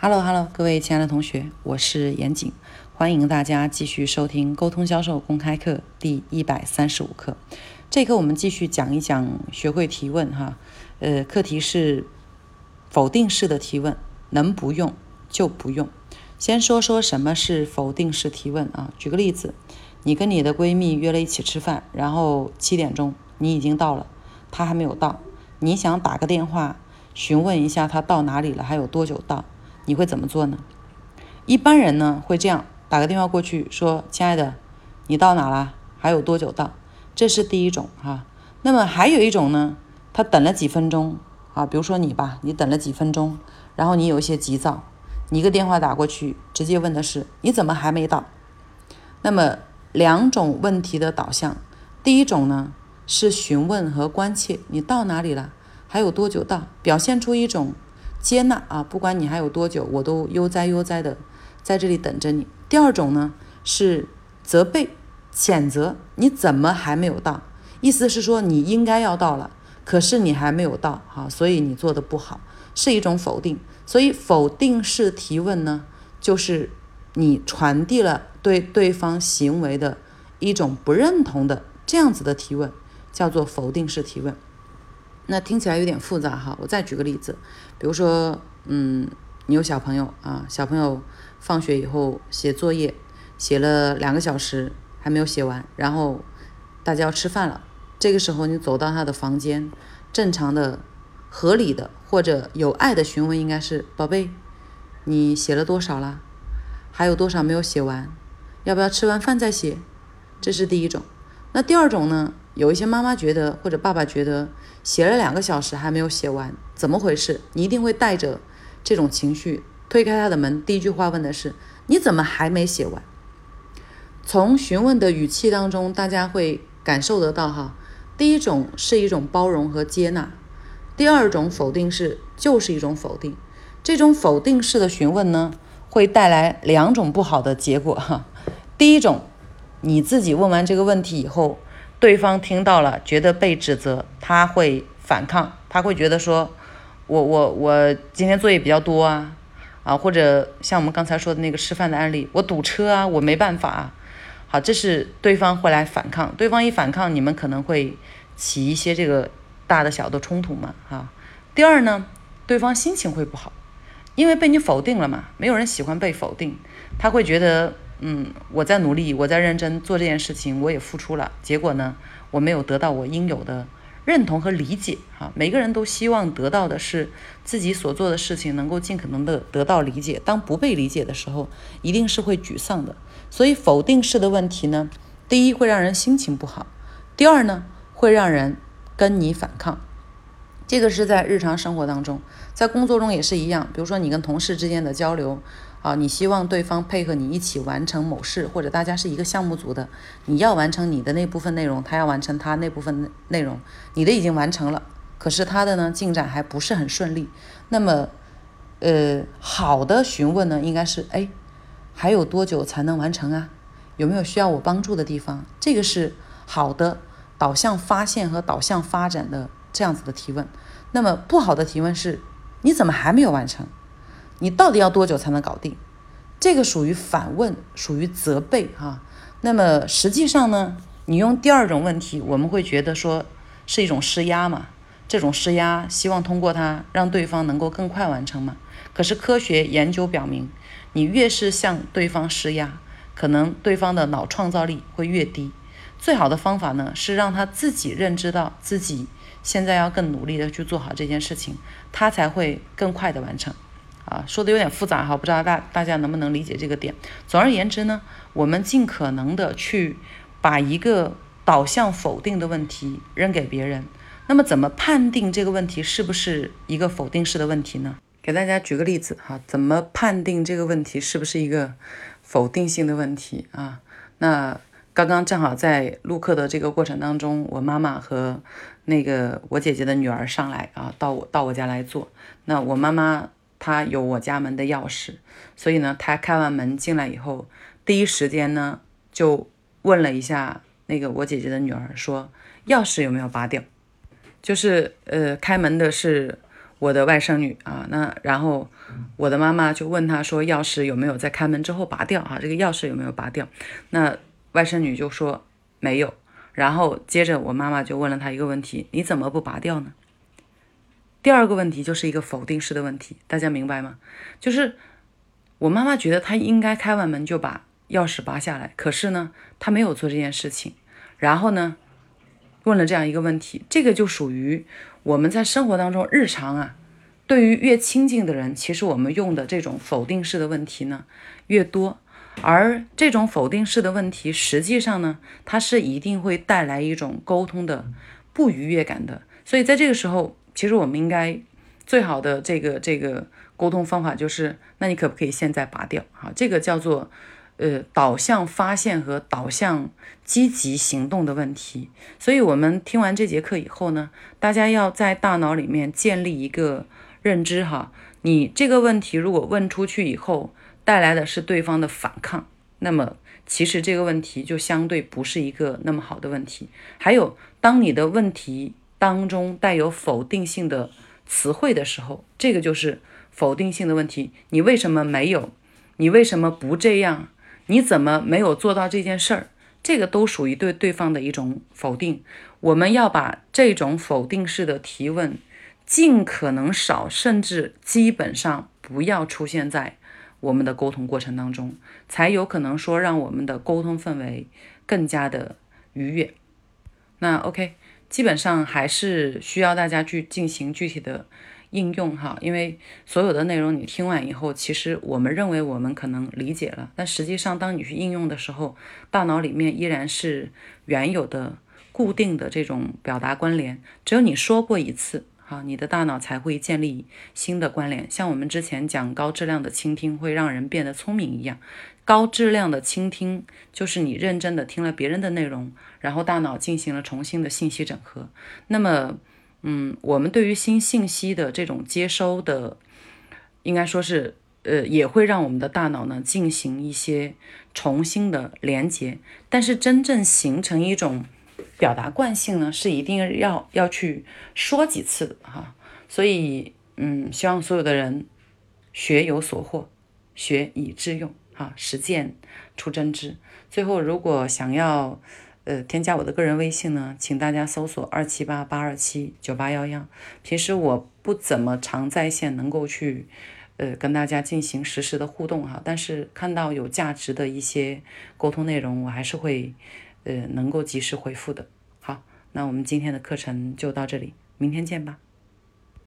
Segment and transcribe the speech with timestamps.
[0.00, 2.52] Hello Hello，各位亲爱的同学，我是严谨，
[2.94, 7.36] 欢迎大家继续收听沟通销售公开课第一百三十五课。
[7.90, 10.56] 这课我们继续讲一讲学会提问哈，
[11.00, 12.06] 呃，课题是
[12.88, 13.96] 否定式的提问，
[14.30, 14.94] 能不用
[15.28, 15.88] 就不用。
[16.38, 18.92] 先说说什么是否定式提问啊？
[18.96, 19.52] 举个例子，
[20.04, 24.06] 你跟你的闺蜜约了一起吃饭，然后七点钟你已经到了，
[24.52, 25.18] 她还没有到，
[25.58, 26.76] 你想打个电话
[27.14, 29.44] 询问一下她到哪里了，还有多久到？
[29.88, 30.58] 你会怎么做呢？
[31.46, 34.54] 一般人呢会这样打个电话过去说：“亲爱的，
[35.06, 35.72] 你到哪了？
[35.98, 36.72] 还有多久到？”
[37.16, 38.26] 这是第一种哈。
[38.60, 39.78] 那么还有一种呢，
[40.12, 41.16] 他等了几分钟
[41.54, 43.38] 啊，比如说你吧，你等了几分钟，
[43.76, 44.84] 然后你有一些急躁，
[45.30, 48.26] 你一个电话打过去，直接问的是：“你怎么还没到？”
[49.22, 49.56] 那么
[49.92, 51.56] 两种问题的导向，
[52.02, 52.74] 第一种呢
[53.06, 55.50] 是询问和关切，你到哪里了？
[55.88, 56.64] 还有多久到？
[56.82, 57.72] 表现出一种。
[58.20, 61.16] 接纳啊，不管你还有多久，我都悠哉悠哉的
[61.62, 62.46] 在这里等着你。
[62.68, 63.32] 第二种呢
[63.64, 64.08] 是
[64.42, 64.90] 责备、
[65.34, 67.42] 谴责，你怎么还没有到？
[67.80, 69.50] 意思是说你应该要到了，
[69.84, 72.40] 可是你还没有到，哈，所以你做的不好，
[72.74, 73.58] 是一种否定。
[73.86, 75.84] 所以否定式提问呢，
[76.20, 76.70] 就是
[77.14, 79.96] 你传递了对对方行为的
[80.40, 82.70] 一种不认同的这样子的提问，
[83.12, 84.36] 叫做否定式提问。
[85.30, 87.36] 那听起来有点复杂哈，我再举个例子，
[87.78, 89.06] 比如说，嗯，
[89.44, 91.02] 你有小朋友啊，小朋友
[91.38, 92.94] 放学以后写作业，
[93.36, 96.24] 写了两个小时还没有写完，然后
[96.82, 97.60] 大家要吃饭了，
[97.98, 99.70] 这个时候你走到他的房间，
[100.14, 100.80] 正常的、
[101.28, 104.30] 合理的或者有爱的询问应该是：宝贝，
[105.04, 106.20] 你写了多少了？
[106.90, 108.10] 还有多少没有写完？
[108.64, 109.76] 要不要吃完饭再写？
[110.40, 111.02] 这是第一种。
[111.52, 112.32] 那第二种呢？
[112.54, 114.48] 有一些妈妈觉得，或者爸爸觉得，
[114.82, 117.40] 写了两个小时还没有写完，怎么回事？
[117.52, 118.40] 你一定会带着
[118.82, 121.54] 这种情绪推开他的门，第一句话问的是：
[121.86, 123.00] 你怎么还没写完？
[124.24, 127.74] 从询问的语气当中，大家会感受得到哈。
[128.16, 130.32] 第一种是一种包容和接纳，
[130.96, 133.36] 第二种否定是就是一种否定。
[133.84, 135.52] 这种否定式的询问呢，
[135.88, 138.26] 会带来两种不好的结果哈。
[138.76, 139.22] 第一种，
[139.82, 141.58] 你自己问完这个问题以后。
[142.00, 146.54] 对方听到了，觉得被指责，他会反抗，他会觉得说，
[147.08, 149.32] 我我我今天作业比较多啊，
[149.82, 153.92] 啊，或者像我们刚才说的那个吃饭的案例，我堵车啊，我没办法啊，
[154.46, 157.96] 好，这是对方会来反抗，对方一反抗，你们可能会
[158.36, 159.28] 起一些这个
[159.66, 161.08] 大的小的冲突嘛，哈。
[161.54, 162.06] 第二呢，
[162.46, 163.52] 对方心情会不好，
[164.14, 166.56] 因为被你否定了嘛，没有人喜欢被否定，
[166.96, 167.74] 他会觉得。
[168.00, 171.32] 嗯，我在努力，我在认真做这件事情，我也付出了。
[171.42, 171.96] 结果呢，
[172.30, 173.66] 我没有得到我应有的
[174.04, 174.98] 认同和理解。
[175.18, 177.10] 哈，每个人都希望得到的是
[177.42, 180.22] 自己所做的事情能够尽可能的得到理解。
[180.24, 181.48] 当不被理解的时候，
[181.82, 182.94] 一定是会沮丧的。
[183.30, 184.88] 所以否定式的问题呢，
[185.28, 186.68] 第一会让人心情不好，
[187.16, 188.56] 第二呢会让人
[188.96, 189.80] 跟你反抗。
[190.68, 192.20] 这个是在日常生活当中，
[192.54, 193.66] 在工作中也是一样。
[193.74, 195.42] 比如说你跟同事之间的交流。
[195.80, 199.88] 啊，你希望对方配合你一起完成某事，或者大家是一个项目组的，
[200.26, 203.60] 你要完成你的那部分内容，他要完成他那部分内容，
[203.94, 204.82] 你的已经完成了，
[205.18, 207.28] 可是他的呢进展还不是很顺利。
[207.68, 208.08] 那么，
[208.80, 211.28] 呃，好的询问呢，应该是，哎，
[211.94, 213.48] 还有多久才能完成啊？
[213.96, 215.44] 有没有需要我帮助的地方？
[215.60, 216.14] 这个是
[216.46, 216.98] 好的
[217.38, 220.46] 导向发现和导向发展的这样子的提问。
[220.92, 222.20] 那么不好的提问是，
[222.62, 223.66] 你怎么还没有完成？
[224.40, 225.76] 你到底要多久才能搞定？
[226.40, 229.00] 这个属于反问，属于责备哈。
[229.40, 230.76] 那么实际上呢，
[231.06, 233.24] 你用第二种问题，我们会觉得说
[233.66, 234.68] 是一种施压嘛？
[235.08, 238.56] 这种施压，希望通过它让对方能够更快完成嘛？
[238.92, 240.48] 可是科学研究表明，
[240.92, 242.78] 你越是向对方施压，
[243.14, 245.50] 可能对方的脑创造力会越低。
[245.98, 249.08] 最好的方法呢，是让他自己认知到自己
[249.42, 251.56] 现在要更努力的去做好这件事情，
[251.90, 253.52] 他才会更快的完成。
[254.08, 256.94] 啊，说的有点复杂哈，不知道大大家能不能理解这个点。
[257.26, 258.00] 总而言之呢，
[258.32, 259.96] 我们尽可能的去
[260.40, 261.14] 把一个
[261.44, 263.84] 导向否定的问题扔给别人。
[264.26, 267.96] 那么，怎么判定这个问题是不是一个否定式的问题呢？
[268.22, 271.74] 给大家举个例子哈，怎么判定这个问题是不是一个
[272.22, 273.80] 否定性的问题啊？
[274.18, 274.60] 那
[274.92, 278.40] 刚刚正好在录课的这个过程当中，我妈妈和
[278.84, 282.08] 那个我姐姐的女儿上来啊，到我到我家来做。
[282.46, 283.30] 那我妈妈。
[283.58, 285.14] 他有我家门的钥匙，
[285.56, 287.48] 所以呢，他开完门进来以后，
[287.84, 288.80] 第一时间呢
[289.12, 289.48] 就
[289.82, 292.30] 问了一下那个我姐姐的女儿，说
[292.66, 293.62] 钥匙有没有拔掉？
[294.40, 296.38] 就是呃，开门的是
[296.78, 298.68] 我的外甥女啊，那然后
[299.16, 302.38] 我的妈妈就问她说，钥匙有没有在开门之后拔掉啊？
[302.40, 303.48] 这个钥匙有没有拔掉？
[303.90, 304.16] 那
[304.52, 305.44] 外甥女就说
[305.80, 306.14] 没有。
[306.52, 309.92] 然后接着我妈妈就问了她一个问题：你怎么不拔掉呢？
[311.22, 313.98] 第二个问题就是一个否定式的问题，大家明白吗？
[314.40, 314.76] 就是
[315.58, 320.74] 我妈妈觉得她应该开完门就把钥匙拔下来，可是呢，她没有做这件事情。
[321.18, 321.76] 然后呢，
[322.64, 324.64] 问了这样一个问题，这个就属于。
[325.04, 326.76] 我们在生活当中日常啊，
[327.26, 331.06] 对于越亲近的人，其实我们用的这种否定式的问题呢
[331.46, 331.98] 越多，
[332.42, 337.86] 而这种否定式的问题，实际上呢，它是一定会带来一种沟通的
[338.34, 339.22] 不愉悦感的。
[339.46, 341.38] 所以在这个时候，其实我们应该
[341.86, 343.24] 最好的这个这个
[343.56, 346.02] 沟通方法就是，那你可不可以现在拔掉？
[346.12, 347.08] 哈，这个叫做。
[347.60, 349.90] 呃，导向发现和导向
[350.24, 351.90] 积极行动的问题。
[352.16, 356.86] 所以，我们听完这节课以后呢，大家要在大脑里面建立一个
[357.20, 357.90] 认知哈。
[358.22, 360.54] 你这个问题如果问出去以后，
[360.84, 362.46] 带来的是对方的反抗，
[362.78, 366.68] 那么其实这个问题就相对不是一个那么好的问题。
[366.98, 370.90] 还有，当你的问题当中带有否定性的
[371.26, 373.00] 词汇的时候，这个就是
[373.30, 374.32] 否定性的问题。
[374.50, 375.50] 你为什么没有？
[375.96, 377.28] 你为什么不这样？
[377.66, 379.48] 你怎么没有做到这件事儿？
[379.82, 382.22] 这个都属于对对方的一种否定。
[382.60, 385.38] 我们要把这种否定式的提问
[385.86, 389.96] 尽可能少，甚至基本上不要出现在
[390.40, 391.76] 我们的沟通过程当中，
[392.08, 394.46] 才有可能说让我们的沟通氛围
[394.86, 395.56] 更加的
[395.92, 396.34] 愉悦。
[397.20, 397.74] 那 OK，
[398.08, 401.26] 基本上还是需要大家去进行具体的。
[401.70, 408.74] 应用哈，因为所有的内容你听完以后，其实我们认为我们可能理解了，但实际上当你去应用的时候，
[409.10, 410.50] 大脑里面依然是
[410.86, 411.58] 原有的
[411.92, 413.82] 固定的这种表达关联。
[414.06, 417.04] 只有你说过一次哈，你的大脑才会建立
[417.34, 418.10] 新的关联。
[418.10, 421.58] 像我们之前讲高质量的倾听会让人变得聪明一样，
[422.08, 425.70] 高质量的倾听就是你认真的听了别人的内容，
[426.00, 428.30] 然后大脑进行了重新的信息整合。
[428.68, 429.18] 那么。
[429.62, 432.76] 嗯，我们对于新信息的这种接收的，
[433.64, 437.34] 应该说是，呃，也会让我们的大脑呢进行一些
[437.74, 439.18] 重新的连接。
[439.48, 441.24] 但是真正形成一种
[441.76, 445.74] 表达惯性呢，是一定要要去说几次的哈。
[446.08, 448.26] 所以，嗯，希望所有的人
[448.92, 449.90] 学有所获，
[450.36, 452.34] 学以致用，啊，实践
[452.74, 453.36] 出真知。
[453.68, 455.20] 最后，如果想要。
[455.64, 460.06] 呃，添加我的个人微信呢，请大家搜索二七八八二七九八幺幺。
[460.42, 463.26] 平时我不怎么常在线，能够去
[463.76, 468.00] 呃跟大家进行实时的互动哈，但是看到有价值的一些
[468.38, 469.74] 沟通内容，我还是会
[470.24, 471.66] 呃能够及时回复的。
[472.00, 472.22] 好，
[472.52, 475.18] 那我们今天的课程就到这里，明天见吧。